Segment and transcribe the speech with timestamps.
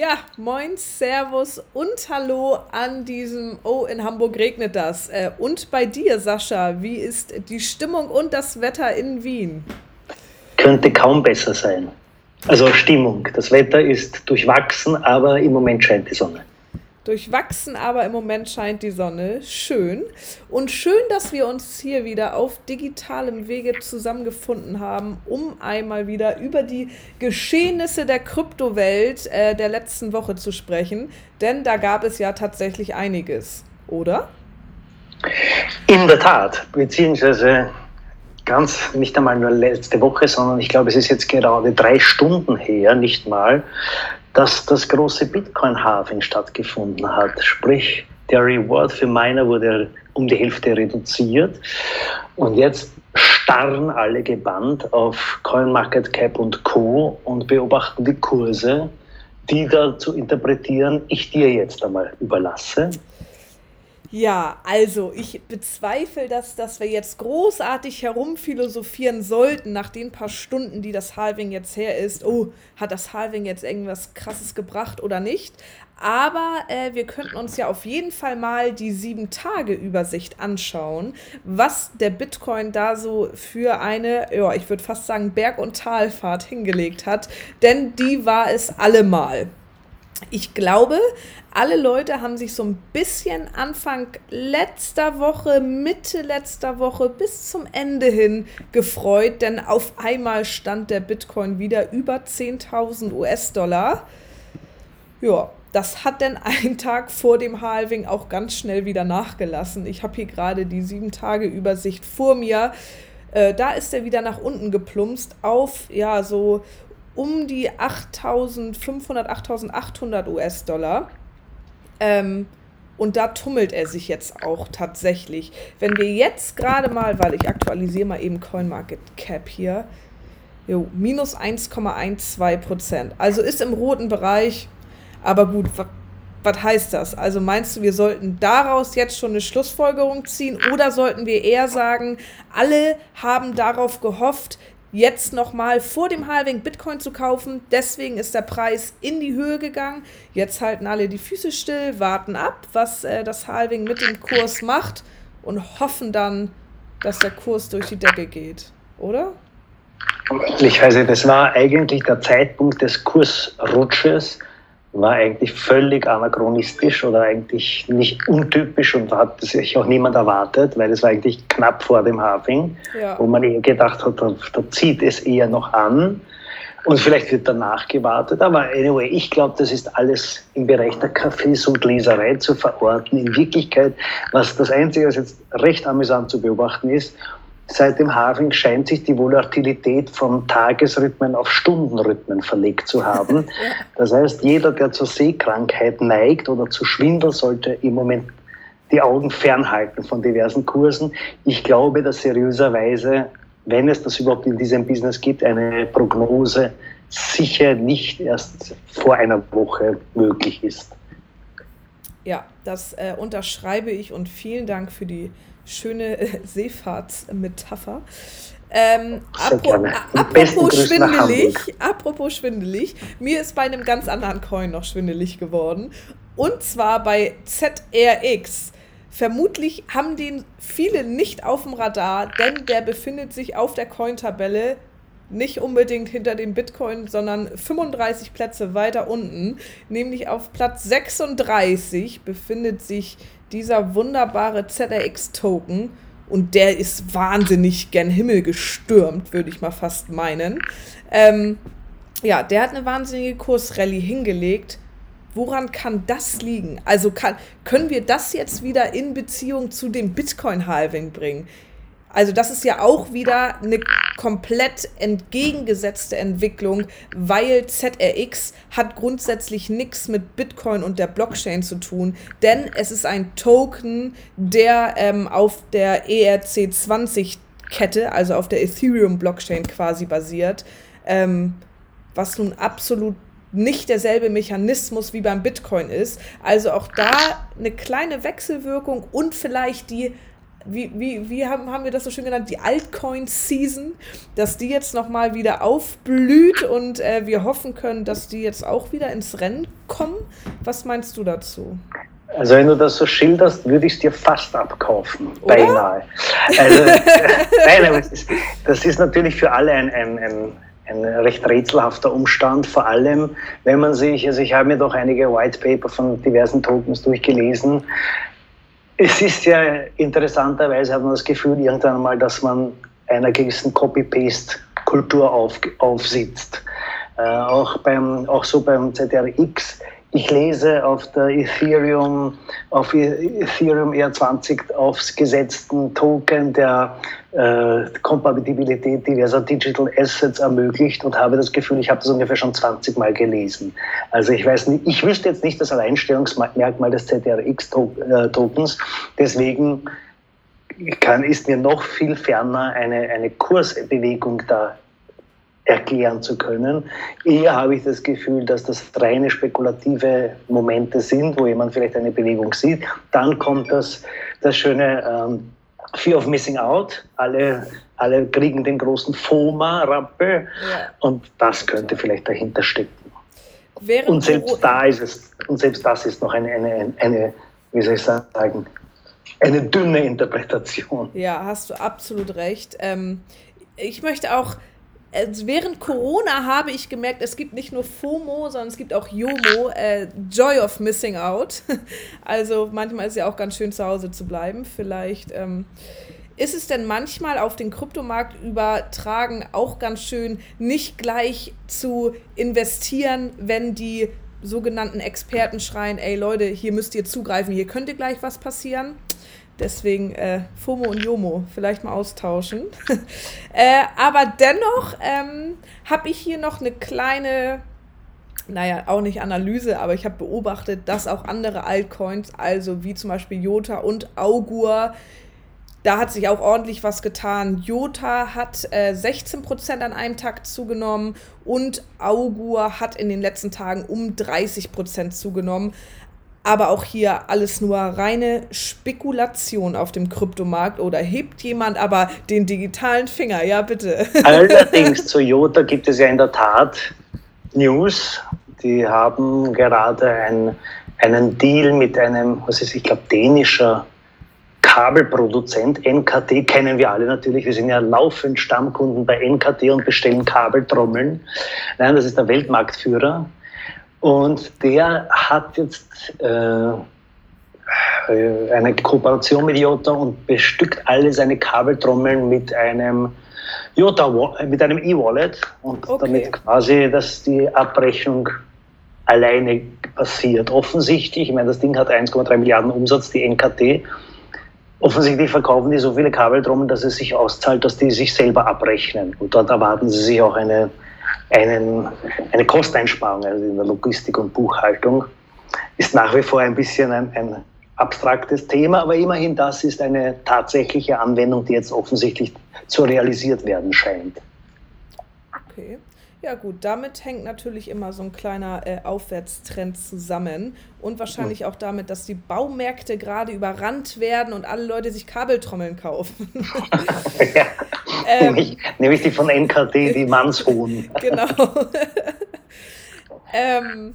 [0.00, 5.08] Ja, moin, Servus und Hallo an diesem, oh, in Hamburg regnet das.
[5.08, 9.64] Äh, und bei dir, Sascha, wie ist die Stimmung und das Wetter in Wien?
[10.56, 11.88] Könnte kaum besser sein.
[12.46, 13.26] Also Stimmung.
[13.34, 16.44] Das Wetter ist durchwachsen, aber im Moment scheint die Sonne.
[17.08, 19.40] Durchwachsen, aber im Moment scheint die Sonne.
[19.42, 20.04] Schön.
[20.50, 26.38] Und schön, dass wir uns hier wieder auf digitalem Wege zusammengefunden haben, um einmal wieder
[26.38, 26.88] über die
[27.18, 31.08] Geschehnisse der Kryptowelt äh, der letzten Woche zu sprechen.
[31.40, 34.28] Denn da gab es ja tatsächlich einiges, oder?
[35.86, 37.70] In der Tat, beziehungsweise
[38.44, 42.56] ganz nicht einmal nur letzte Woche, sondern ich glaube, es ist jetzt gerade drei Stunden
[42.56, 43.62] her, nicht mal,
[44.34, 47.42] dass das große Bitcoin-Halving stattgefunden hat.
[47.42, 51.58] Sprich, der Reward für Miner wurde um die Hälfte reduziert.
[52.36, 57.18] Und jetzt starren alle gebannt auf CoinMarketCap und Co.
[57.24, 58.88] und beobachten die Kurse,
[59.50, 62.90] die da zu interpretieren ich dir jetzt einmal überlasse.
[64.10, 70.80] Ja, also ich bezweifle, dass, dass wir jetzt großartig herumphilosophieren sollten nach den paar Stunden,
[70.80, 72.24] die das Halving jetzt her ist.
[72.24, 75.54] Oh, hat das Halving jetzt irgendwas Krasses gebracht oder nicht?
[76.00, 81.12] Aber äh, wir könnten uns ja auf jeden Fall mal die sieben Tage Übersicht anschauen,
[81.44, 86.44] was der Bitcoin da so für eine, ja, ich würde fast sagen Berg- und Talfahrt
[86.44, 87.28] hingelegt hat,
[87.60, 89.48] denn die war es allemal.
[90.30, 90.98] Ich glaube,
[91.54, 97.66] alle Leute haben sich so ein bisschen Anfang letzter Woche, Mitte letzter Woche bis zum
[97.72, 104.06] Ende hin gefreut, denn auf einmal stand der Bitcoin wieder über 10.000 US-Dollar.
[105.20, 109.86] Ja, das hat dann einen Tag vor dem Halving auch ganz schnell wieder nachgelassen.
[109.86, 112.72] Ich habe hier gerade die 7-Tage-Übersicht vor mir.
[113.32, 116.64] Äh, da ist er wieder nach unten geplumpst auf, ja, so
[117.18, 121.10] um die 8500, 8800 US-Dollar.
[121.98, 122.46] Ähm,
[122.96, 125.50] und da tummelt er sich jetzt auch tatsächlich.
[125.80, 129.84] Wenn wir jetzt gerade mal, weil ich aktualisiere mal eben CoinMarketCap hier,
[130.68, 133.14] jo, minus 1,12 Prozent.
[133.18, 134.68] Also ist im roten Bereich,
[135.24, 135.66] aber gut,
[136.44, 137.16] was heißt das?
[137.16, 141.66] Also meinst du, wir sollten daraus jetzt schon eine Schlussfolgerung ziehen oder sollten wir eher
[141.66, 142.18] sagen,
[142.54, 144.58] alle haben darauf gehofft,
[144.92, 147.60] jetzt nochmal vor dem Halving Bitcoin zu kaufen.
[147.70, 150.02] Deswegen ist der Preis in die Höhe gegangen.
[150.34, 154.62] Jetzt halten alle die Füße still, warten ab, was äh, das Halving mit dem Kurs
[154.62, 155.04] macht
[155.42, 156.50] und hoffen dann,
[157.02, 159.32] dass der Kurs durch die Decke geht, oder?
[160.60, 164.38] Nicht, das war eigentlich der Zeitpunkt des Kursrutsches,
[165.00, 170.90] war eigentlich völlig anachronistisch oder eigentlich nicht untypisch und hat sich auch niemand erwartet, weil
[170.90, 173.18] es war eigentlich knapp vor dem Halving, ja.
[173.18, 176.20] wo man eher gedacht hat, da, da, zieht es eher noch an
[176.84, 178.40] und vielleicht wird danach gewartet.
[178.40, 183.18] Aber anyway, ich glaube, das ist alles im Bereich der Cafés und Leserei zu verorten.
[183.18, 183.94] In Wirklichkeit,
[184.32, 187.14] was das Einzige, was jetzt recht amüsant zu beobachten ist,
[187.70, 193.44] Seit dem Halving scheint sich die Volatilität von Tagesrhythmen auf Stundenrhythmen verlegt zu haben.
[193.96, 198.28] Das heißt, jeder, der zur Sehkrankheit neigt oder zu Schwindel, sollte im Moment
[198.92, 201.12] die Augen fernhalten von diversen Kursen.
[201.44, 203.26] Ich glaube, dass seriöserweise,
[203.66, 206.72] wenn es das überhaupt in diesem Business gibt, eine Prognose
[207.08, 210.92] sicher nicht erst vor einer Woche möglich ist.
[212.24, 215.30] Ja, das äh, unterschreibe ich und vielen Dank für die
[215.68, 218.02] schöne äh, Seefahrtsmetapher.
[218.70, 225.38] Ähm, apro apropos schwindelig, apropos schwindelig, mir ist bei einem ganz anderen Coin noch schwindelig
[225.38, 225.90] geworden.
[226.36, 228.72] Und zwar bei ZRX.
[229.10, 234.76] Vermutlich haben den viele nicht auf dem Radar, denn der befindet sich auf der Coin-Tabelle
[235.30, 239.58] nicht unbedingt hinter dem Bitcoin, sondern 35 Plätze weiter unten.
[239.88, 243.18] Nämlich auf Platz 36 befindet sich
[243.52, 245.90] dieser wunderbare ZRX-Token.
[246.28, 250.60] Und der ist wahnsinnig gen Himmel gestürmt, würde ich mal fast meinen.
[251.10, 251.58] Ähm,
[252.22, 254.78] ja, der hat eine wahnsinnige Kursrallye hingelegt.
[255.34, 256.80] Woran kann das liegen?
[256.84, 261.46] Also kann, können wir das jetzt wieder in Beziehung zu dem Bitcoin-Halving bringen?
[262.10, 263.80] Also das ist ja auch wieder eine
[264.18, 266.86] komplett entgegengesetzte Entwicklung,
[267.16, 273.06] weil ZRX hat grundsätzlich nichts mit Bitcoin und der Blockchain zu tun, denn es ist
[273.06, 280.64] ein Token, der ähm, auf der ERC20-Kette, also auf der Ethereum-Blockchain quasi basiert,
[281.06, 281.54] ähm,
[282.16, 283.14] was nun absolut
[283.52, 286.20] nicht derselbe Mechanismus wie beim Bitcoin ist.
[286.42, 290.12] Also auch da eine kleine Wechselwirkung und vielleicht die
[290.64, 293.92] wie, wie, wie haben, haben wir das so schön genannt, die Altcoin-Season,
[294.34, 298.92] dass die jetzt nochmal wieder aufblüht und äh, wir hoffen können, dass die jetzt auch
[298.92, 300.16] wieder ins Rennen kommen.
[300.62, 301.78] Was meinst du dazu?
[302.36, 305.56] Also wenn du das so schilderst, würde ich es dir fast abkaufen, Oder?
[305.56, 306.02] beinahe.
[306.58, 306.84] Also,
[307.66, 308.28] nein, aber ist,
[308.66, 310.52] das ist natürlich für alle ein, ein, ein,
[310.86, 313.30] ein, recht rätselhafter Umstand, vor allem
[313.64, 317.82] wenn man sich, also ich habe mir doch einige White Paper von diversen Tokens durchgelesen,
[318.98, 319.62] es ist ja
[319.96, 322.72] interessanterweise, hat man das Gefühl irgendwann einmal, dass man
[323.06, 326.62] einer gewissen Copy-Paste-Kultur auf, aufsitzt.
[327.16, 329.80] Äh, auch, beim, auch so beim ZRX.
[330.12, 332.38] Ich lese auf der Ethereum,
[332.70, 336.96] auf e-, Ethereum R20 aufgesetzten Token der
[337.32, 342.54] äh, Kompatibilität diverser Digital Assets ermöglicht und habe das Gefühl, ich habe das ungefähr schon
[342.54, 343.74] 20 Mal gelesen.
[344.10, 348.78] Also ich weiß nicht, ich wüsste jetzt nicht das Alleinstellungsmerkmal des ZRX-Tokens, äh,
[349.18, 349.82] deswegen
[351.00, 354.74] kann, ist mir noch viel ferner eine, eine Kursbewegung da
[355.68, 356.82] erklären zu können.
[357.24, 362.10] Eher habe ich das Gefühl, dass das reine spekulative Momente sind, wo jemand vielleicht eine
[362.10, 362.82] Bewegung sieht.
[363.12, 364.02] Dann kommt das,
[364.40, 365.52] das schöne ähm,
[365.94, 367.04] Fear of Missing Out.
[367.16, 367.66] Alle,
[367.96, 370.90] alle kriegen den großen FOMA-Rappel ja.
[371.00, 373.12] und das könnte vielleicht dahinter stecken.
[373.80, 377.34] Während und selbst da ist es, und selbst das ist noch eine, eine, eine,
[377.72, 378.66] wie soll ich sagen,
[379.40, 381.10] eine dünne Interpretation.
[381.12, 382.76] Ja, hast du absolut recht.
[382.80, 383.20] Ähm,
[383.76, 384.56] ich möchte auch
[385.12, 389.08] also während Corona habe ich gemerkt, es gibt nicht nur FOMO, sondern es gibt auch
[389.08, 391.62] JOMO, äh, Joy of Missing Out.
[392.24, 394.66] Also manchmal ist ja auch ganz schön zu Hause zu bleiben.
[394.66, 395.64] Vielleicht ähm,
[396.36, 403.30] ist es denn manchmal auf den Kryptomarkt übertragen auch ganz schön, nicht gleich zu investieren,
[403.38, 404.10] wenn die
[404.42, 408.94] sogenannten Experten schreien, ey Leute, hier müsst ihr zugreifen, hier könnte gleich was passieren.
[409.58, 412.66] Deswegen äh, FOMO und JOMO vielleicht mal austauschen.
[413.52, 417.62] äh, aber dennoch ähm, habe ich hier noch eine kleine,
[418.46, 423.08] naja, auch nicht Analyse, aber ich habe beobachtet, dass auch andere Altcoins, also wie zum
[423.08, 424.94] Beispiel Jota und Augur,
[425.82, 427.62] da hat sich auch ordentlich was getan.
[427.64, 431.14] Jota hat äh, 16% an einem Tag zugenommen
[431.44, 435.72] und Augur hat in den letzten Tagen um 30% zugenommen
[436.42, 442.46] aber auch hier alles nur reine Spekulation auf dem Kryptomarkt oder hebt jemand aber den
[442.46, 443.44] digitalen Finger?
[443.44, 444.06] Ja, bitte.
[444.24, 446.94] Allerdings zu Jota gibt es ja in der Tat
[447.54, 448.20] News.
[448.62, 450.56] Die haben gerade ein,
[450.98, 453.86] einen Deal mit einem, was ist, ich glaube, dänischer
[454.62, 457.44] Kabelproduzent, NKT, kennen wir alle natürlich.
[457.44, 461.20] Wir sind ja laufend Stammkunden bei NKT und bestellen Kabeltrommeln.
[461.78, 463.26] Nein, das ist der Weltmarktführer
[464.00, 466.72] und der hat jetzt äh,
[468.52, 473.10] eine Kooperation mit Jota und bestückt alle seine Kabeltrommeln mit einem
[473.74, 474.08] Jota,
[474.44, 476.06] mit einem E-Wallet und okay.
[476.06, 478.28] damit quasi, dass die Abrechnung
[479.06, 479.62] alleine
[479.94, 480.50] passiert.
[480.50, 483.82] Offensichtlich, ich meine, das Ding hat 1,3 Milliarden Umsatz, die NKT.
[484.80, 489.16] Offensichtlich verkaufen die so viele Kabeltrommeln, dass es sich auszahlt, dass die sich selber abrechnen.
[489.18, 490.70] Und dort erwarten sie sich auch eine
[491.30, 491.88] einen,
[492.32, 495.04] eine Kosteinsparung also in der Logistik und Buchhaltung.
[495.76, 497.36] Ist nach wie vor ein bisschen ein, ein
[497.76, 502.34] abstraktes Thema, aber immerhin das ist eine tatsächliche Anwendung, die jetzt offensichtlich
[502.66, 504.20] zu realisiert werden scheint.
[505.50, 505.78] Okay.
[506.20, 511.54] Ja gut, damit hängt natürlich immer so ein kleiner äh, Aufwärtstrend zusammen und wahrscheinlich auch
[511.54, 516.28] damit, dass die Baumärkte gerade überrannt werden und alle Leute sich Kabeltrommeln kaufen.
[517.34, 517.46] ja,
[518.08, 520.90] ähm, nämlich, nämlich, die von NKT, die Mannshohen.
[521.00, 521.28] genau.
[523.32, 523.94] ähm,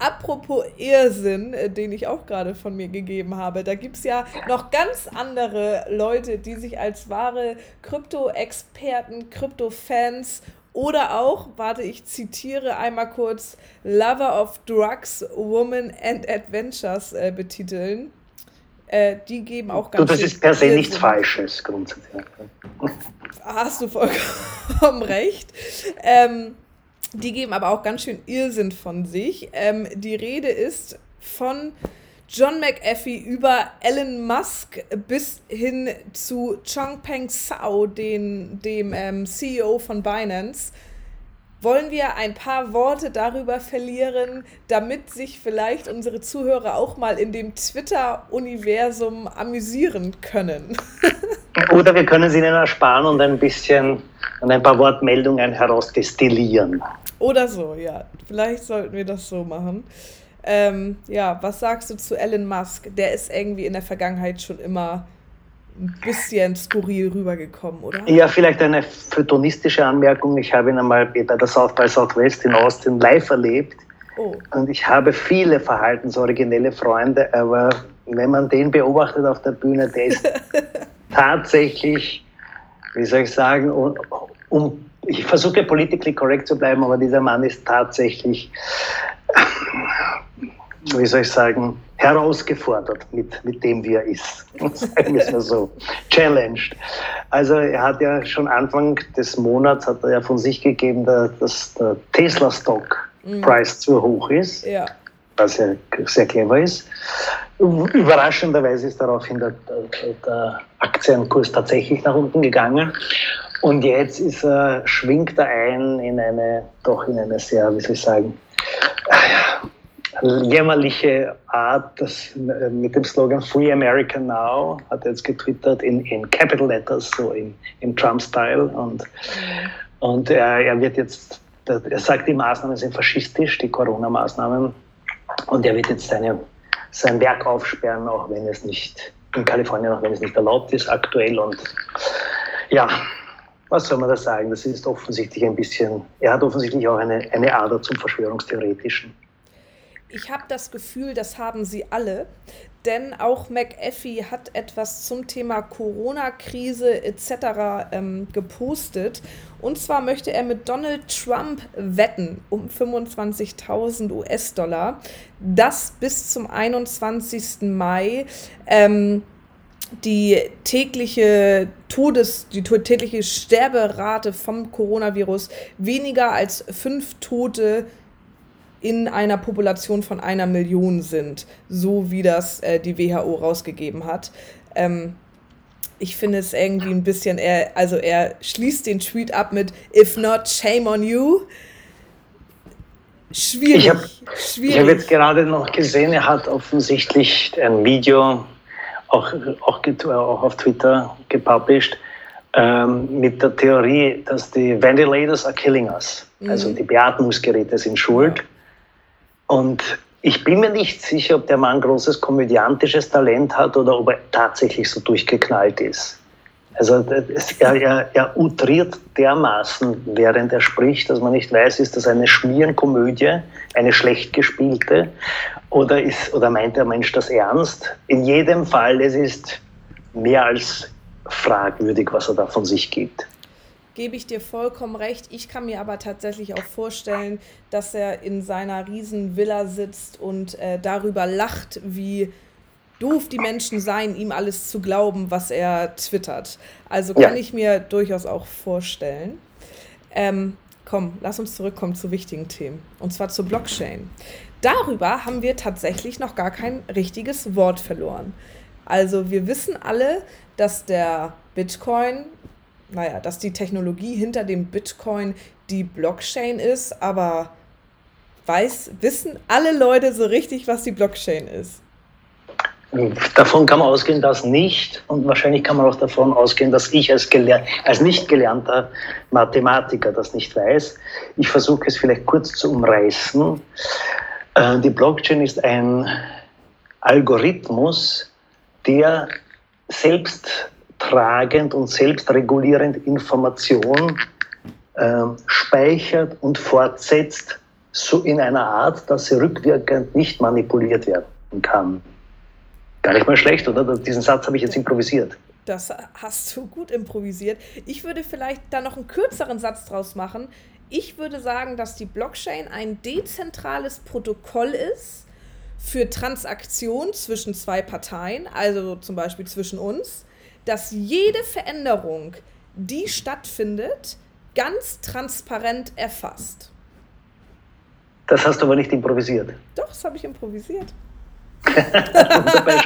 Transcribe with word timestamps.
apropos 0.00 0.64
Irrsinn, 0.76 1.54
äh, 1.54 1.70
den 1.70 1.92
ich 1.92 2.08
auch 2.08 2.26
gerade 2.26 2.56
von 2.56 2.74
mir 2.74 2.88
gegeben 2.88 3.36
habe, 3.36 3.62
da 3.62 3.76
gibt 3.76 3.96
es 3.96 4.02
ja 4.02 4.26
noch 4.48 4.72
ganz 4.72 5.08
andere 5.14 5.86
Leute, 5.88 6.38
die 6.38 6.56
sich 6.56 6.80
als 6.80 7.08
wahre 7.08 7.56
Krypto-Experten, 7.82 9.30
Krypto-Fans 9.30 10.42
oder 10.80 11.20
auch, 11.20 11.48
warte, 11.58 11.82
ich 11.82 12.06
zitiere 12.06 12.78
einmal 12.78 13.10
kurz, 13.10 13.58
Lover 13.84 14.40
of 14.40 14.58
Drugs, 14.64 15.22
Woman 15.36 15.92
and 16.02 16.26
Adventures 16.26 17.12
äh, 17.12 17.30
betiteln. 17.36 18.10
Äh, 18.86 19.16
die 19.28 19.44
geben 19.44 19.70
auch 19.70 19.90
ganz. 19.90 20.06
Du, 20.08 20.14
das 20.14 20.22
ist 20.22 20.40
per 20.40 20.54
se 20.54 20.68
nichts 20.68 20.96
Falsches 20.96 21.62
grundsätzlich. 21.62 22.24
Hast 23.44 23.82
du 23.82 23.88
vollkommen 23.88 25.02
recht. 25.02 25.52
Ähm, 26.02 26.54
die 27.12 27.34
geben 27.34 27.52
aber 27.52 27.68
auch 27.68 27.82
ganz 27.82 28.04
schön 28.04 28.22
Irrsinn 28.24 28.72
von 28.72 29.04
sich. 29.04 29.50
Ähm, 29.52 29.86
die 29.94 30.14
Rede 30.14 30.48
ist 30.48 30.98
von 31.18 31.72
John 32.32 32.60
McAfee 32.60 33.18
über 33.18 33.72
Elon 33.80 34.24
Musk 34.24 34.84
bis 35.08 35.42
hin 35.48 35.88
zu 36.12 36.58
Chongpeng 36.62 37.28
Zhao, 37.28 37.88
den, 37.88 38.60
dem 38.62 38.92
ähm, 38.94 39.26
CEO 39.26 39.80
von 39.80 40.00
Binance. 40.00 40.72
Wollen 41.60 41.90
wir 41.90 42.14
ein 42.14 42.34
paar 42.34 42.72
Worte 42.72 43.10
darüber 43.10 43.58
verlieren, 43.58 44.44
damit 44.68 45.10
sich 45.10 45.40
vielleicht 45.40 45.88
unsere 45.88 46.20
Zuhörer 46.20 46.76
auch 46.76 46.96
mal 46.96 47.18
in 47.18 47.32
dem 47.32 47.56
Twitter-Universum 47.56 49.26
amüsieren 49.26 50.14
können? 50.20 50.76
Oder 51.72 51.92
wir 51.92 52.06
können 52.06 52.30
sie 52.30 52.38
ihnen 52.38 52.54
ersparen 52.54 53.06
und 53.06 53.20
ein 53.20 53.40
bisschen 53.40 54.00
und 54.40 54.52
ein 54.52 54.62
paar 54.62 54.78
Wortmeldungen 54.78 55.52
herausdestillieren. 55.52 56.80
Oder 57.18 57.48
so, 57.48 57.74
ja. 57.74 58.04
Vielleicht 58.28 58.62
sollten 58.62 58.92
wir 58.92 59.04
das 59.04 59.28
so 59.28 59.42
machen. 59.42 59.82
Ähm, 60.52 60.96
ja, 61.06 61.38
was 61.42 61.60
sagst 61.60 61.90
du 61.90 61.96
zu 61.96 62.18
Elon 62.18 62.44
Musk? 62.44 62.88
Der 62.96 63.14
ist 63.14 63.32
irgendwie 63.32 63.66
in 63.66 63.72
der 63.72 63.82
Vergangenheit 63.82 64.42
schon 64.42 64.58
immer 64.58 65.06
ein 65.78 65.94
bisschen 66.04 66.56
skurril 66.56 67.12
rübergekommen, 67.12 67.80
oder? 67.84 68.00
Ja, 68.08 68.26
vielleicht 68.26 68.60
eine 68.60 68.82
photonistische 68.82 69.84
Anmerkung. 69.86 70.36
Ich 70.38 70.52
habe 70.52 70.70
ihn 70.70 70.78
einmal 70.78 71.06
bei 71.06 71.22
der 71.22 71.46
South 71.46 71.72
by 71.76 71.86
Southwest 71.86 72.44
in 72.44 72.52
Austin 72.52 72.98
live 72.98 73.30
erlebt. 73.30 73.76
Oh. 74.16 74.34
Und 74.52 74.68
ich 74.68 74.84
habe 74.84 75.12
viele 75.12 75.60
verhaltensoriginelle 75.60 76.72
Freunde, 76.72 77.32
aber 77.32 77.70
wenn 78.06 78.30
man 78.30 78.48
den 78.48 78.72
beobachtet 78.72 79.24
auf 79.24 79.40
der 79.42 79.52
Bühne, 79.52 79.88
der 79.88 80.06
ist 80.06 80.28
tatsächlich, 81.14 82.26
wie 82.94 83.04
soll 83.04 83.20
ich 83.20 83.30
sagen, 83.30 83.70
um, 83.70 83.94
um 84.48 84.84
ich 85.06 85.24
versuche 85.24 85.62
politically 85.62 86.12
correct 86.12 86.48
zu 86.48 86.58
bleiben, 86.58 86.82
aber 86.82 86.98
dieser 86.98 87.20
Mann 87.20 87.44
ist 87.44 87.64
tatsächlich, 87.64 88.50
wie 90.96 91.06
soll 91.06 91.20
ich 91.20 91.30
sagen, 91.30 91.80
herausgefordert 91.96 93.06
mit, 93.12 93.44
mit 93.44 93.62
dem, 93.62 93.84
wie 93.84 93.94
er 93.94 94.04
ist. 94.04 94.46
Sagen 94.74 95.14
wir 95.14 95.22
es 95.22 95.30
mal 95.30 95.40
so. 95.40 95.70
Challenged. 96.08 96.74
Also 97.30 97.54
er 97.54 97.82
hat 97.82 98.00
ja 98.00 98.24
schon 98.24 98.48
Anfang 98.48 98.98
des 99.16 99.36
Monats 99.36 99.86
hat 99.86 100.02
er 100.02 100.10
ja 100.10 100.20
von 100.20 100.38
sich 100.38 100.62
gegeben, 100.62 101.04
dass 101.04 101.74
der 101.74 101.96
Tesla-Stock-Preis 102.12 103.76
mhm. 103.76 103.80
zu 103.80 104.02
hoch 104.02 104.30
ist. 104.30 104.64
Ja. 104.64 104.86
Was 105.36 105.58
ja 105.58 105.68
sehr 106.06 106.26
clever 106.26 106.60
ist. 106.60 106.86
Überraschenderweise 107.58 108.88
ist 108.88 109.00
daraufhin 109.00 109.38
der, 109.38 109.54
der, 110.26 110.60
Aktienkurs 110.78 111.52
tatsächlich 111.52 112.02
nach 112.04 112.14
unten 112.14 112.40
gegangen. 112.40 112.92
Und 113.62 113.82
jetzt 113.82 114.20
ist 114.20 114.42
er, 114.42 114.80
schwingt 114.86 115.38
er 115.38 115.46
ein 115.46 116.00
in 116.00 116.18
eine, 116.18 116.62
doch 116.82 117.06
in 117.06 117.18
eine 117.18 117.38
sehr, 117.38 117.74
wie 117.76 117.80
soll 117.80 117.92
ich 117.92 118.00
sagen, 118.00 118.38
jämmerliche 120.22 121.34
Art, 121.48 122.00
das, 122.00 122.30
mit 122.36 122.94
dem 122.94 123.04
Slogan 123.04 123.40
Free 123.40 123.72
America 123.72 124.18
Now, 124.18 124.78
hat 124.90 125.04
er 125.04 125.12
jetzt 125.12 125.24
getwittert 125.24 125.82
in, 125.82 126.04
in 126.06 126.28
Capital 126.30 126.68
Letters, 126.68 127.10
so 127.16 127.32
in, 127.32 127.54
in 127.80 127.96
Trump-Style. 127.96 128.64
Und, 128.64 129.04
und 130.00 130.30
er, 130.30 130.60
er 130.60 130.80
wird 130.80 130.96
jetzt, 130.96 131.40
er 131.66 131.98
sagt, 131.98 132.28
die 132.28 132.34
Maßnahmen 132.34 132.76
sind 132.76 132.94
faschistisch, 132.94 133.58
die 133.58 133.68
Corona-Maßnahmen. 133.68 134.74
Und 135.46 135.66
er 135.66 135.74
wird 135.74 135.88
jetzt 135.88 136.08
seine, 136.08 136.38
sein 136.90 137.20
Werk 137.20 137.46
aufsperren, 137.46 138.08
auch 138.08 138.28
wenn 138.30 138.46
es 138.48 138.64
nicht 138.64 139.12
in 139.36 139.44
Kalifornien, 139.44 139.92
auch 139.92 140.02
wenn 140.02 140.12
es 140.12 140.20
nicht 140.20 140.36
erlaubt 140.36 140.72
ist 140.72 140.88
aktuell. 140.88 141.38
Und 141.38 141.56
ja, 142.70 142.88
was 143.68 143.86
soll 143.86 143.98
man 143.98 144.08
da 144.08 144.16
sagen? 144.16 144.50
Das 144.50 144.66
ist 144.66 144.86
offensichtlich 144.86 145.44
ein 145.44 145.54
bisschen, 145.54 146.02
er 146.18 146.34
hat 146.34 146.42
offensichtlich 146.42 146.86
auch 146.88 146.96
eine, 146.96 147.26
eine 147.32 147.54
Ader 147.54 147.80
zum 147.80 147.96
Verschwörungstheoretischen. 147.96 149.14
Ich 150.12 150.30
habe 150.30 150.42
das 150.48 150.70
Gefühl, 150.72 151.14
das 151.14 151.38
haben 151.38 151.64
sie 151.64 151.86
alle, 151.90 152.26
denn 152.84 153.14
auch 153.14 153.48
McAfee 153.48 154.24
hat 154.24 154.50
etwas 154.54 155.06
zum 155.06 155.26
Thema 155.26 155.62
Corona-Krise 155.62 157.04
etc. 157.04 157.92
Ähm, 157.92 158.26
gepostet. 158.32 159.22
Und 159.60 159.78
zwar 159.78 160.00
möchte 160.00 160.32
er 160.32 160.42
mit 160.42 160.68
Donald 160.68 161.02
Trump 161.06 161.62
wetten 161.76 162.40
um 162.50 162.68
25.000 162.68 164.10
US-Dollar, 164.10 165.00
dass 165.38 165.92
bis 166.00 166.32
zum 166.32 166.50
21. 166.50 167.62
Mai 167.62 168.26
ähm, 168.66 169.22
die 170.04 170.38
tägliche 170.64 171.68
Todes, 171.88 172.48
die 172.48 172.62
tägliche 172.62 173.22
Sterberate 173.22 174.32
vom 174.32 174.70
Coronavirus 174.72 175.48
weniger 175.78 176.32
als 176.32 176.64
fünf 176.70 177.14
Tote 177.20 177.86
in 178.80 179.08
einer 179.08 179.36
Population 179.36 180.02
von 180.02 180.20
einer 180.20 180.46
Million 180.46 181.02
sind, 181.02 181.46
so 181.68 182.10
wie 182.10 182.22
das 182.22 182.60
äh, 182.60 182.80
die 182.80 182.96
WHO 182.98 183.34
rausgegeben 183.36 184.04
hat. 184.04 184.30
Ähm, 184.74 185.16
ich 185.98 186.16
finde 186.16 186.38
es 186.38 186.54
irgendwie 186.54 186.90
ein 186.90 187.04
bisschen, 187.04 187.38
er, 187.38 187.72
also 187.74 187.96
er 187.96 188.34
schließt 188.40 188.86
den 188.86 189.00
Tweet 189.00 189.34
ab 189.34 189.52
mit 189.52 189.72
If 189.94 190.16
not, 190.16 190.48
shame 190.48 190.86
on 190.86 191.02
you. 191.02 191.42
Schwierig. 193.32 193.84
Ich 193.84 193.90
habe 193.90 194.00
hab 194.00 194.86
jetzt 194.86 195.08
gerade 195.08 195.44
noch 195.44 195.70
gesehen, 195.70 196.12
er 196.12 196.26
hat 196.26 196.48
offensichtlich 196.48 197.52
ein 197.62 197.84
Video 197.84 198.44
auch, 199.08 199.32
auch, 199.60 199.82
auch 200.06 200.42
auf 200.42 200.56
Twitter 200.56 201.16
gepublished, 201.28 201.98
ähm, 202.54 203.20
mit 203.20 203.40
der 203.42 203.54
Theorie, 203.54 204.24
dass 204.26 204.50
die 204.50 204.80
Ventilators 204.82 205.44
are 205.44 205.54
killing 205.54 205.88
us. 205.88 206.26
Mhm. 206.40 206.50
Also 206.50 206.72
die 206.72 206.82
Beatmungsgeräte 206.82 207.78
sind 207.78 207.98
schuld. 207.98 208.42
Und 209.50 209.82
ich 210.22 210.44
bin 210.44 210.60
mir 210.60 210.70
nicht 210.70 211.02
sicher, 211.02 211.34
ob 211.34 211.48
der 211.48 211.56
Mann 211.56 211.80
großes 211.80 212.20
komödiantisches 212.20 213.10
Talent 213.10 213.56
hat 213.58 213.76
oder 213.76 213.98
ob 213.98 214.10
er 214.10 214.18
tatsächlich 214.30 214.88
so 214.88 215.00
durchgeknallt 215.00 215.80
ist. 215.80 216.20
Also 216.74 217.04
er, 217.58 217.74
er, 217.74 218.10
er 218.14 218.36
utriert 218.36 218.96
dermaßen, 219.18 220.02
während 220.14 220.52
er 220.52 220.60
spricht, 220.60 221.10
dass 221.10 221.20
man 221.20 221.32
nicht 221.32 221.52
weiß, 221.52 221.80
ist 221.80 221.96
das 221.96 222.06
eine 222.06 222.28
Schmierenkomödie, 222.28 223.40
eine 223.74 223.92
schlecht 223.92 224.32
gespielte, 224.32 225.08
oder, 225.70 226.00
ist, 226.00 226.32
oder 226.32 226.48
meint 226.48 226.76
der 226.76 226.84
Mensch 226.84 227.10
das 227.10 227.28
ernst? 227.28 227.92
In 228.06 228.24
jedem 228.24 228.64
Fall, 228.64 229.00
es 229.00 229.16
ist 229.16 229.60
mehr 230.14 230.44
als 230.44 230.88
fragwürdig, 231.26 232.08
was 232.12 232.28
er 232.28 232.36
da 232.36 232.46
von 232.46 232.64
sich 232.64 232.88
gibt. 232.88 233.26
Gebe 234.00 234.16
ich 234.16 234.26
dir 234.26 234.40
vollkommen 234.40 234.96
recht. 234.96 235.26
Ich 235.28 235.50
kann 235.50 235.66
mir 235.66 235.78
aber 235.78 235.98
tatsächlich 235.98 236.54
auch 236.54 236.62
vorstellen, 236.62 237.38
dass 237.68 237.92
er 237.92 238.22
in 238.22 238.40
seiner 238.40 238.88
riesen 238.88 239.36
Villa 239.36 239.66
sitzt 239.66 240.18
und 240.18 240.58
äh, 240.58 240.78
darüber 240.78 241.26
lacht, 241.26 241.82
wie 241.84 242.32
doof 242.98 243.28
die 243.28 243.38
Menschen 243.38 243.78
seien, 243.78 244.16
ihm 244.16 244.32
alles 244.32 244.70
zu 244.70 244.80
glauben, 244.80 245.30
was 245.30 245.50
er 245.50 245.96
twittert. 245.96 246.58
Also 246.88 247.12
kann 247.12 247.34
ja. 247.34 247.34
ich 247.34 247.52
mir 247.52 247.78
durchaus 247.78 248.24
auch 248.24 248.46
vorstellen. 248.46 249.38
Ähm, 250.12 250.56
komm, 250.86 251.18
lass 251.20 251.38
uns 251.38 251.54
zurückkommen 251.54 251.94
zu 251.94 252.10
wichtigen 252.10 252.48
Themen. 252.48 252.80
Und 253.00 253.12
zwar 253.12 253.28
zur 253.28 253.44
Blockchain. 253.44 254.08
Darüber 254.62 255.26
haben 255.26 255.42
wir 255.42 255.56
tatsächlich 255.56 256.18
noch 256.18 256.34
gar 256.36 256.52
kein 256.52 256.82
richtiges 256.88 257.54
Wort 257.54 257.78
verloren. 257.78 258.32
Also 258.86 259.30
wir 259.30 259.46
wissen 259.46 259.76
alle, 259.76 260.22
dass 260.56 260.86
der 260.86 261.34
Bitcoin, 261.54 262.24
naja, 262.92 263.20
dass 263.20 263.38
die 263.38 263.52
Technologie 263.52 264.14
hinter 264.14 264.44
dem 264.44 264.66
Bitcoin 264.66 265.34
die 265.68 265.84
Blockchain 265.84 266.58
ist, 266.58 267.02
aber 267.02 267.50
weiß, 268.46 268.92
wissen 269.00 269.38
alle 269.48 269.76
Leute 269.76 270.12
so 270.12 270.24
richtig, 270.24 270.66
was 270.66 270.82
die 270.82 270.92
Blockchain 270.92 271.46
ist? 271.46 271.80
Davon 273.36 273.66
kann 273.66 273.78
man 273.78 273.86
ausgehen, 273.86 274.20
dass 274.20 274.44
nicht. 274.44 275.02
Und 275.06 275.24
wahrscheinlich 275.24 275.62
kann 275.62 275.76
man 275.76 275.86
auch 275.86 275.94
davon 275.94 276.32
ausgehen, 276.32 276.72
dass 276.72 276.92
ich 276.92 277.12
als, 277.12 277.28
als 277.84 278.00
nicht 278.00 278.26
gelernter 278.26 278.90
Mathematiker 279.30 280.10
das 280.10 280.34
nicht 280.34 280.56
weiß. 280.56 280.96
Ich 281.36 281.48
versuche 281.48 281.84
es 281.86 281.96
vielleicht 281.96 282.26
kurz 282.26 282.52
zu 282.52 282.72
umreißen. 282.72 283.60
Äh, 284.56 284.80
die 284.80 284.90
Blockchain 284.90 285.40
ist 285.40 285.62
ein 285.62 286.08
Algorithmus, 287.02 288.28
der 288.86 289.28
selbsttragend 291.00 291.74
und 291.74 291.88
selbstregulierend 291.88 293.06
Information 293.06 294.18
äh, 294.94 295.22
speichert 295.46 296.36
und 296.40 296.58
fortsetzt, 296.58 297.58
so 297.92 298.22
in 298.22 298.40
einer 298.40 298.64
Art, 298.64 299.10
dass 299.10 299.26
sie 299.26 299.34
rückwirkend 299.34 300.14
nicht 300.14 300.40
manipuliert 300.40 301.06
werden 301.06 301.62
kann. 301.62 302.00
Gar 303.02 303.14
nicht 303.14 303.26
mal 303.26 303.36
schlecht, 303.36 303.66
oder? 303.66 303.96
Diesen 303.96 304.22
Satz 304.22 304.46
habe 304.46 304.56
ich 304.56 304.62
jetzt 304.62 304.76
improvisiert. 304.76 305.36
Das 305.64 305.92
hast 306.14 306.56
du 306.56 306.66
gut 306.66 306.90
improvisiert. 306.90 307.58
Ich 307.86 308.04
würde 308.04 308.22
vielleicht 308.22 308.62
da 308.70 308.80
noch 308.80 308.96
einen 308.96 309.08
kürzeren 309.08 309.58
Satz 309.58 309.86
draus 309.86 310.14
machen. 310.14 310.48
Ich 310.88 311.18
würde 311.18 311.40
sagen, 311.40 311.76
dass 311.76 311.96
die 311.96 312.04
Blockchain 312.04 312.68
ein 312.68 313.02
dezentrales 313.02 314.00
Protokoll 314.00 314.68
ist 314.68 315.26
für 315.78 316.08
Transaktionen 316.10 317.12
zwischen 317.12 317.54
zwei 317.54 317.82
Parteien, 317.82 318.46
also 318.52 318.96
zum 318.96 319.16
Beispiel 319.16 319.46
zwischen 319.46 319.78
uns, 319.78 320.24
dass 320.64 320.90
jede 320.90 321.42
Veränderung, 321.44 322.34
die 322.74 323.08
stattfindet, 323.08 324.16
ganz 324.54 325.00
transparent 325.00 325.92
erfasst. 325.96 326.70
Das 328.26 328.46
hast 328.46 328.60
du 328.60 328.66
aber 328.66 328.76
nicht 328.76 328.92
improvisiert. 328.92 329.54
Doch, 329.74 329.88
das 329.88 330.04
habe 330.04 330.16
ich 330.16 330.24
improvisiert 330.24 330.92
dabei, 331.64 332.76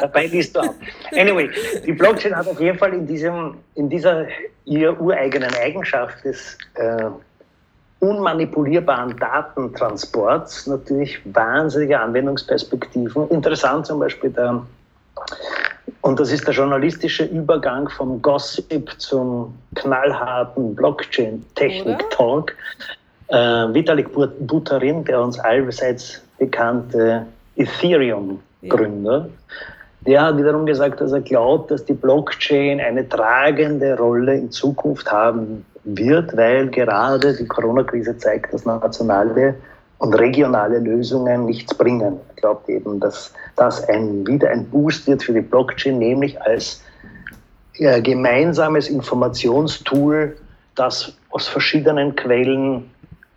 dabei 0.00 0.26
liest 0.26 0.56
du 0.56 0.60
ab. 0.60 0.74
Anyway, 1.12 1.50
die 1.84 1.92
Blockchain 1.92 2.34
hat 2.34 2.46
auf 2.46 2.60
jeden 2.60 2.78
Fall 2.78 2.92
in, 2.94 3.06
diesem, 3.06 3.58
in 3.74 3.88
dieser 3.88 4.26
ihr 4.64 5.00
ureigenen 5.00 5.52
Eigenschaft 5.54 6.24
des 6.24 6.58
äh, 6.74 7.04
unmanipulierbaren 8.00 9.16
Datentransports 9.16 10.66
natürlich 10.66 11.20
wahnsinnige 11.34 11.98
Anwendungsperspektiven. 12.00 13.28
Interessant 13.28 13.86
zum 13.86 14.00
Beispiel 14.00 14.30
der, 14.30 14.66
und 16.00 16.18
das 16.18 16.32
ist 16.32 16.46
der 16.46 16.54
journalistische 16.54 17.24
Übergang 17.24 17.88
vom 17.88 18.20
Gossip 18.22 18.90
zum 18.98 19.54
knallharten 19.74 20.74
Blockchain-Technik-Talk. 20.74 22.54
Äh, 23.28 23.36
Vitalik 23.36 24.08
Buterin, 24.12 25.04
der 25.04 25.20
uns 25.20 25.38
allseits 25.38 26.22
bekannte 26.38 27.26
Ethereum-Gründer, 27.56 29.28
Der 30.06 30.22
hat 30.22 30.36
wiederum 30.36 30.66
gesagt, 30.66 31.00
dass 31.00 31.12
er 31.12 31.20
glaubt, 31.20 31.70
dass 31.70 31.84
die 31.84 31.92
Blockchain 31.92 32.80
eine 32.80 33.08
tragende 33.08 33.96
Rolle 33.96 34.34
in 34.34 34.50
Zukunft 34.50 35.10
haben 35.12 35.64
wird, 35.84 36.36
weil 36.36 36.68
gerade 36.68 37.36
die 37.36 37.46
Corona-Krise 37.46 38.16
zeigt, 38.18 38.52
dass 38.52 38.64
nationale 38.64 39.54
und 40.02 40.14
regionale 40.14 40.80
Lösungen 40.80 41.46
nichts 41.46 41.72
bringen. 41.72 42.18
Er 42.30 42.34
glaubt 42.34 42.68
eben, 42.68 42.98
dass 42.98 43.32
das 43.54 43.88
ein, 43.88 44.26
wieder 44.26 44.50
ein 44.50 44.68
Boost 44.68 45.06
wird 45.06 45.22
für 45.22 45.32
die 45.32 45.40
Blockchain, 45.40 45.96
nämlich 45.96 46.42
als 46.42 46.82
äh, 47.74 48.02
gemeinsames 48.02 48.88
Informationstool, 48.88 50.36
das 50.74 51.12
aus 51.30 51.46
verschiedenen 51.46 52.16
Quellen 52.16 52.90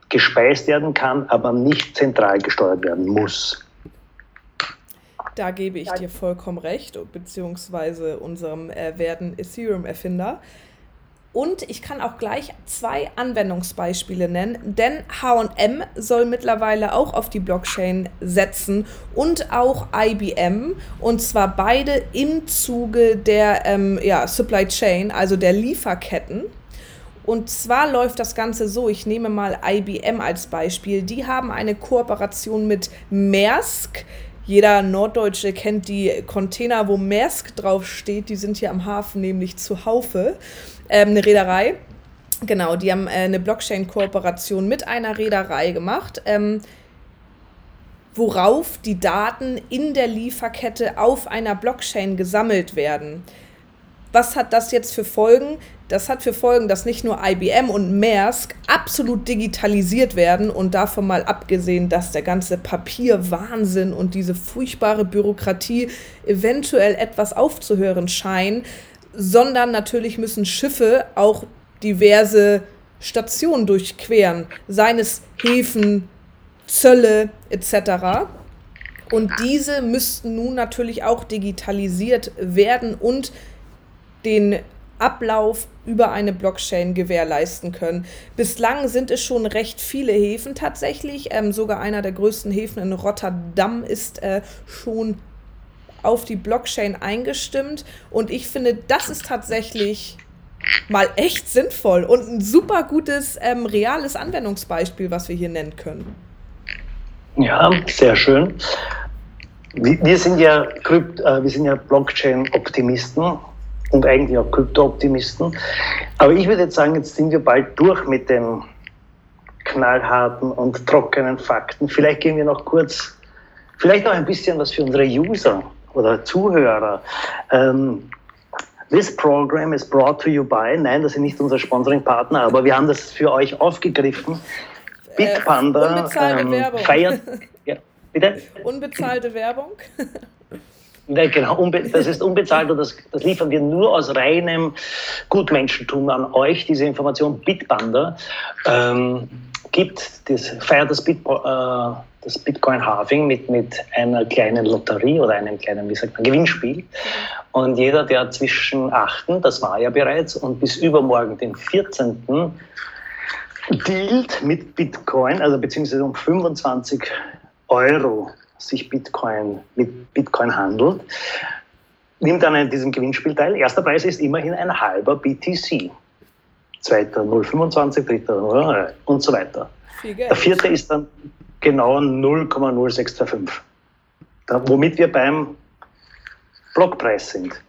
gespeist 0.09 0.65
werden 0.65 0.95
kann, 0.95 1.29
aber 1.29 1.53
nicht 1.53 1.95
zentral 1.95 2.39
gesteuert 2.39 2.83
werden 2.83 3.09
muss. 3.09 3.63
Da 5.35 5.51
gebe 5.51 5.77
ich 5.77 5.91
dir 5.91 6.09
vollkommen 6.09 6.57
recht, 6.57 6.97
beziehungsweise 7.11 8.17
unserem 8.17 8.71
äh, 8.71 8.97
werten 8.97 9.35
Ethereum-Erfinder. 9.37 10.41
Und 11.35 11.69
ich 11.69 11.81
kann 11.81 11.99
auch 11.99 12.17
gleich 12.17 12.53
zwei 12.65 13.11
Anwendungsbeispiele 13.17 14.29
nennen, 14.29 14.57
denn 14.63 15.03
HM 15.21 15.83
soll 15.95 16.23
mittlerweile 16.23 16.93
auch 16.93 17.13
auf 17.13 17.29
die 17.29 17.41
Blockchain 17.41 18.07
setzen 18.21 18.85
und 19.13 19.51
auch 19.51 19.87
IBM. 19.93 20.77
Und 21.01 21.21
zwar 21.21 21.53
beide 21.53 22.03
im 22.13 22.47
Zuge 22.47 23.17
der 23.17 23.65
ähm, 23.65 23.99
ja, 24.01 24.29
Supply 24.29 24.65
Chain, 24.65 25.11
also 25.11 25.35
der 25.35 25.51
Lieferketten. 25.51 26.45
Und 27.25 27.49
zwar 27.49 27.91
läuft 27.91 28.19
das 28.19 28.33
Ganze 28.33 28.69
so, 28.69 28.87
ich 28.87 29.05
nehme 29.05 29.27
mal 29.27 29.59
IBM 29.61 30.21
als 30.21 30.47
Beispiel. 30.47 31.01
Die 31.01 31.27
haben 31.27 31.51
eine 31.51 31.75
Kooperation 31.75 32.65
mit 32.65 32.89
Maersk. 33.09 34.05
Jeder 34.45 34.83
Norddeutsche 34.83 35.51
kennt 35.51 35.89
die 35.89 36.23
Container, 36.27 36.87
wo 36.87 36.95
Maersk 36.95 37.55
draufsteht. 37.57 38.29
Die 38.29 38.35
sind 38.37 38.55
hier 38.55 38.69
am 38.69 38.85
Hafen 38.85 39.19
nämlich 39.19 39.57
zu 39.57 39.85
Haufe. 39.85 40.37
Ähm, 40.89 41.09
eine 41.09 41.25
Reederei. 41.25 41.75
Genau, 42.45 42.75
die 42.75 42.91
haben 42.91 43.07
äh, 43.07 43.11
eine 43.11 43.39
Blockchain-Kooperation 43.39 44.67
mit 44.67 44.87
einer 44.87 45.17
Reederei 45.17 45.71
gemacht. 45.71 46.21
Ähm, 46.25 46.61
worauf 48.15 48.77
die 48.77 48.99
Daten 48.99 49.61
in 49.69 49.93
der 49.93 50.07
Lieferkette 50.07 50.97
auf 50.97 51.27
einer 51.27 51.53
Blockchain 51.53 52.15
gesammelt 52.15 52.75
werden. 52.75 53.23
Was 54.13 54.37
hat 54.37 54.53
das 54.53 54.71
jetzt 54.71 54.95
für 54.95 55.03
Folgen? 55.03 55.57
Das 55.89 56.07
hat 56.07 56.23
für 56.23 56.33
Folgen, 56.33 56.69
dass 56.69 56.85
nicht 56.85 57.03
nur 57.03 57.19
IBM 57.21 57.69
und 57.69 57.99
Maersk 57.99 58.55
absolut 58.65 59.27
digitalisiert 59.27 60.15
werden 60.15 60.49
und 60.49 60.73
davon 60.73 61.05
mal 61.05 61.23
abgesehen, 61.25 61.89
dass 61.89 62.13
der 62.13 62.21
ganze 62.21 62.57
Papierwahnsinn 62.57 63.91
und 63.91 64.15
diese 64.15 64.33
furchtbare 64.33 65.03
Bürokratie 65.03 65.89
eventuell 66.25 66.95
etwas 66.95 67.33
aufzuhören 67.33 68.07
scheinen, 68.07 68.63
sondern 69.15 69.71
natürlich 69.71 70.17
müssen 70.17 70.45
Schiffe 70.45 71.05
auch 71.15 71.45
diverse 71.83 72.63
Stationen 72.99 73.67
durchqueren, 73.67 74.47
seien 74.67 74.99
es 74.99 75.21
Häfen, 75.41 76.09
Zölle 76.65 77.29
etc. 77.49 78.27
Und 79.11 79.31
diese 79.43 79.81
müssten 79.81 80.35
nun 80.35 80.55
natürlich 80.55 81.03
auch 81.03 81.23
digitalisiert 81.23 82.31
werden 82.37 82.95
und 82.95 83.31
den 84.23 84.59
Ablauf 84.97 85.67
über 85.85 86.11
eine 86.11 86.33
Blockchain 86.33 86.93
gewährleisten 86.93 87.71
können. 87.71 88.05
Bislang 88.35 88.87
sind 88.87 89.11
es 89.11 89.21
schon 89.21 89.45
recht 89.45 89.79
viele 89.79 90.13
Häfen 90.13 90.55
tatsächlich. 90.55 91.27
Ähm, 91.31 91.51
sogar 91.51 91.79
einer 91.79 92.01
der 92.01 92.13
größten 92.13 92.51
Häfen 92.51 92.81
in 92.81 92.93
Rotterdam 92.93 93.83
ist 93.83 94.23
äh, 94.23 94.41
schon 94.65 95.17
auf 96.05 96.25
die 96.25 96.35
Blockchain 96.35 96.95
eingestimmt. 96.95 97.85
Und 98.11 98.29
ich 98.29 98.47
finde, 98.47 98.77
das 98.87 99.09
ist 99.09 99.25
tatsächlich 99.25 100.17
mal 100.89 101.07
echt 101.15 101.49
sinnvoll 101.49 102.03
und 102.03 102.27
ein 102.27 102.41
super 102.41 102.83
gutes, 102.83 103.37
ähm, 103.41 103.65
reales 103.65 104.15
Anwendungsbeispiel, 104.15 105.11
was 105.11 105.29
wir 105.29 105.35
hier 105.35 105.49
nennen 105.49 105.75
können. 105.75 106.15
Ja, 107.37 107.69
sehr 107.87 108.15
schön. 108.15 108.55
Wir 109.73 110.17
sind 110.17 110.39
ja, 110.39 110.65
Krypt, 110.83 111.19
äh, 111.19 111.43
wir 111.43 111.49
sind 111.49 111.65
ja 111.65 111.75
Blockchain-Optimisten 111.75 113.37
und 113.91 114.05
eigentlich 114.05 114.37
auch 114.37 114.49
Krypto-Optimisten. 114.51 115.55
Aber 116.17 116.31
ich 116.31 116.47
würde 116.47 116.63
jetzt 116.63 116.75
sagen, 116.75 116.95
jetzt 116.95 117.15
sind 117.15 117.31
wir 117.31 117.43
bald 117.43 117.77
durch 117.77 118.07
mit 118.07 118.29
den 118.29 118.63
knallharten 119.65 120.51
und 120.51 120.87
trockenen 120.87 121.37
Fakten. 121.37 121.89
Vielleicht 121.89 122.21
gehen 122.21 122.37
wir 122.37 122.45
noch 122.45 122.63
kurz, 122.63 123.17
vielleicht 123.77 124.05
noch 124.05 124.13
ein 124.13 124.25
bisschen 124.25 124.57
was 124.57 124.71
für 124.71 124.83
unsere 124.83 125.03
User 125.03 125.61
oder 125.95 126.23
Zuhörer. 126.23 127.01
Ähm, 127.51 128.09
This 128.91 129.15
program 129.15 129.73
is 129.73 129.83
brought 129.83 130.21
to 130.21 130.29
you 130.29 130.43
by, 130.43 130.77
nein, 130.77 131.01
das 131.01 131.13
sind 131.13 131.23
nicht 131.23 131.39
unser 131.39 131.57
Sponsoring-Partner, 131.57 132.43
aber 132.43 132.63
wir 132.63 132.75
haben 132.77 132.87
das 132.87 133.11
für 133.11 133.31
euch 133.31 133.59
aufgegriffen. 133.59 134.39
Bitpanda 135.17 136.07
äh, 136.15 136.41
ähm, 136.41 136.77
feiert. 136.79 137.21
Ja, 137.65 137.77
bitte? 138.13 138.41
Unbezahlte 138.63 139.33
Werbung. 139.33 139.71
Ja, 141.07 141.27
genau, 141.27 141.69
das 141.69 142.07
ist 142.07 142.21
unbezahlt 142.21 142.69
und 142.69 142.77
das, 142.77 142.95
das, 143.11 143.23
liefern 143.23 143.49
wir 143.49 143.59
nur 143.59 143.91
aus 143.93 144.15
reinem 144.15 144.73
Gutmenschentum 145.29 146.09
an 146.09 146.31
euch, 146.33 146.65
diese 146.65 146.85
Information. 146.85 147.39
Bitbanda 147.41 148.17
ähm, 148.65 149.29
gibt, 149.75 150.21
das, 150.29 150.47
feiert 150.61 150.89
das, 150.89 151.03
Bit, 151.03 151.17
äh, 151.25 151.89
das 152.21 152.39
Bitcoin-Halving 152.39 153.27
mit, 153.27 153.49
mit 153.49 153.75
einer 153.95 154.23
kleinen 154.25 154.65
Lotterie 154.65 155.19
oder 155.19 155.33
einem 155.33 155.59
kleinen, 155.59 155.89
wie 155.89 155.95
sagt 155.95 156.13
man, 156.13 156.23
Gewinnspiel. 156.23 156.83
Und 157.51 157.77
jeder, 157.77 158.05
der 158.05 158.31
zwischen 158.31 158.91
8., 158.93 159.43
das 159.43 159.61
war 159.61 159.77
ja 159.77 159.89
bereits, 159.89 160.37
und 160.37 160.61
bis 160.61 160.77
übermorgen, 160.77 161.37
den 161.37 161.53
14., 161.55 162.17
dealt 163.85 164.41
mit 164.43 164.75
Bitcoin, 164.75 165.41
also 165.41 165.57
beziehungsweise 165.57 166.05
um 166.05 166.15
25 166.15 167.03
Euro 167.67 168.29
sich 168.59 168.89
Bitcoin 168.89 169.59
mit 169.75 170.13
Bitcoin 170.13 170.55
handelt, 170.55 171.01
nimmt 172.21 172.41
dann 172.43 172.55
an 172.55 172.69
diesem 172.69 172.93
Gewinnspiel 172.93 173.35
teil. 173.35 173.55
Erster 173.57 173.81
Preis 173.81 174.05
ist 174.05 174.21
immerhin 174.21 174.53
ein 174.53 174.71
halber 174.79 175.17
BTC. 175.17 175.91
Zweiter 176.85 177.21
0,25, 177.21 178.05
dritter 178.05 178.93
und 179.05 179.23
so 179.23 179.33
weiter. 179.33 179.69
Der 180.03 180.35
vierte 180.35 180.67
ist 180.67 180.91
dann 180.91 181.07
genau 181.59 181.97
0,0625. 181.97 183.49
Womit 184.67 184.99
wir 184.99 185.11
beim 185.11 185.55
Blockpreis 186.75 187.31
sind 187.31 187.59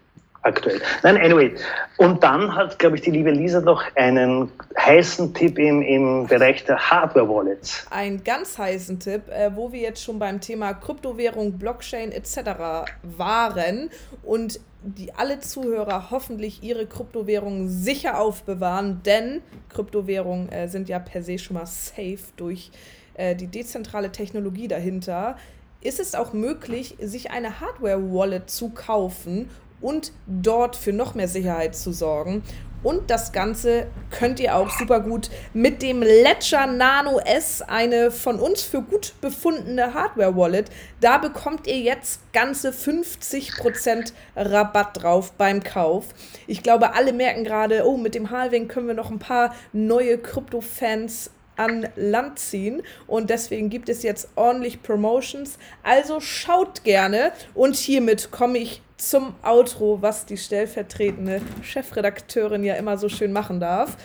aktuell. 0.43 0.83
Nein, 1.03 1.17
anyway. 1.17 1.55
Und 1.97 2.23
dann 2.23 2.55
hat, 2.55 2.79
glaube 2.79 2.97
ich, 2.97 3.03
die 3.03 3.11
liebe 3.11 3.31
Lisa 3.31 3.61
noch 3.61 3.83
einen 3.95 4.51
heißen 4.79 5.33
Tipp 5.33 5.59
im, 5.59 5.81
im 5.81 6.27
Bereich 6.27 6.65
der 6.65 6.79
Hardware-Wallets. 6.79 7.87
Einen 7.91 8.23
ganz 8.23 8.59
heißen 8.59 9.01
Tipp, 9.01 9.23
äh, 9.31 9.51
wo 9.55 9.73
wir 9.73 9.81
jetzt 9.81 10.05
schon 10.05 10.19
beim 10.19 10.43
Thema 10.43 10.75
Kryptowährung, 10.75 11.59
Blockchain 11.59 12.13
etc. 12.13 12.87
waren 13.03 13.91
und 14.23 14.61
die 14.87 15.13
alle 15.15 15.41
Zuhörer 15.41 16.11
hoffentlich 16.11 16.63
ihre 16.63 16.87
Kryptowährungen 16.87 17.69
sicher 17.69 18.21
aufbewahren, 18.21 19.03
denn 19.05 19.43
Kryptowährungen 19.69 20.49
äh, 20.51 20.69
sind 20.69 20.89
ja 20.89 20.99
per 20.99 21.23
se 21.23 21.39
schon 21.39 21.55
mal 21.55 21.67
safe 21.67 22.19
durch 22.37 22.71
äh, 23.15 23.35
die 23.35 23.49
dezentrale 23.49 24.13
Technologie 24.13 24.69
dahinter 24.69 25.37
ist 25.81 26.01
es 26.01 26.15
auch 26.15 26.33
möglich, 26.33 26.97
sich 27.01 27.31
eine 27.31 27.61
Hardware-Wallet 27.61 28.51
zu 28.51 28.71
kaufen 28.71 29.51
und 29.81 30.13
dort 30.27 30.75
für 30.75 30.93
noch 30.93 31.15
mehr 31.15 31.29
Sicherheit 31.29 31.77
zu 31.77 31.93
sorgen. 31.93 32.43
Und 32.83 33.11
das 33.11 33.33
Ganze 33.33 33.87
könnt 34.11 34.39
ihr 34.39 34.55
auch 34.55 34.71
super 34.71 35.01
gut 35.01 35.31
mit 35.53 35.83
dem 35.83 36.03
Ledger 36.03 36.67
Nano 36.67 37.19
S, 37.19 37.63
eine 37.63 38.11
von 38.11 38.39
uns 38.39 38.63
für 38.63 38.83
gut 38.83 39.15
befundene 39.21 39.95
Hardware-Wallet. 39.95 40.71
Da 41.01 41.19
bekommt 41.19 41.67
ihr 41.67 41.79
jetzt 41.79 42.21
ganze 42.33 42.71
50% 42.71 44.13
Rabatt 44.37 45.03
drauf 45.03 45.33
beim 45.33 45.63
Kauf. 45.63 46.07
Ich 46.47 46.63
glaube, 46.63 46.95
alle 46.95 47.13
merken 47.13 47.45
gerade, 47.45 47.85
oh, 47.87 47.97
mit 47.97 48.15
dem 48.15 48.31
Halving 48.31 48.69
können 48.69 48.87
wir 48.87 48.95
noch 48.95 49.11
ein 49.11 49.19
paar 49.19 49.55
neue 49.73 50.19
Krypto-Fans 50.19 51.31
an 51.57 51.89
Land 51.97 52.39
ziehen 52.39 52.83
und 53.07 53.31
deswegen 53.31 53.71
gibt 53.71 53.89
es 53.89 54.03
jetzt 54.03 54.29
ordentlich 54.37 54.83
Promotions. 54.83 55.59
Also 55.83 56.21
schaut 56.21 56.85
gerne 56.85 57.33
und 57.55 57.77
hiermit 57.77 58.31
komme 58.31 58.59
ich 58.59 58.83
zum 58.97 59.35
Outro, 59.43 60.01
was 60.01 60.27
die 60.27 60.37
stellvertretende 60.37 61.43
Chefredakteurin 61.63 62.65
ja 62.65 62.75
immer 62.75 62.97
so 62.97 63.09
schön 63.09 63.33
machen 63.33 63.61
darf. 63.61 63.97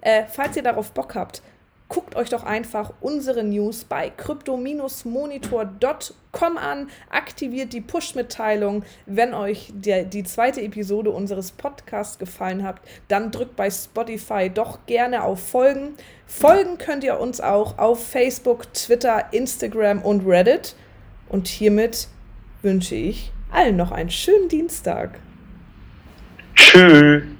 Äh, 0.00 0.24
falls 0.30 0.56
ihr 0.56 0.62
darauf 0.62 0.92
Bock 0.92 1.14
habt, 1.14 1.42
guckt 1.88 2.16
euch 2.16 2.30
doch 2.30 2.42
einfach 2.44 2.92
unsere 3.00 3.44
News 3.44 3.84
bei 3.84 4.10
crypto-monitor.com 4.10 6.58
an, 6.58 6.90
aktiviert 7.10 7.72
die 7.72 7.80
Push-Mitteilung. 7.80 8.82
Wenn 9.06 9.32
euch 9.34 9.72
der, 9.74 10.04
die 10.04 10.24
zweite 10.24 10.60
Episode 10.62 11.10
unseres 11.10 11.52
Podcasts 11.52 12.18
gefallen 12.18 12.64
hat, 12.64 12.80
dann 13.08 13.30
drückt 13.30 13.56
bei 13.56 13.70
Spotify 13.70 14.50
doch 14.52 14.80
gerne 14.86 15.22
auf 15.22 15.40
Folgen. 15.40 15.94
Folgen 16.26 16.76
könnt 16.78 17.04
ihr 17.04 17.20
uns 17.20 17.40
auch 17.40 17.78
auf 17.78 18.04
Facebook, 18.04 18.74
Twitter, 18.74 19.32
Instagram 19.32 20.02
und 20.02 20.26
Reddit. 20.26 20.74
Und 21.28 21.48
hiermit 21.48 22.08
wünsche 22.62 22.94
ich 22.94 23.32
allen 23.50 23.76
noch 23.76 23.92
einen 23.92 24.10
schönen 24.10 24.48
Dienstag. 24.48 25.18
Tschüss. 26.54 27.35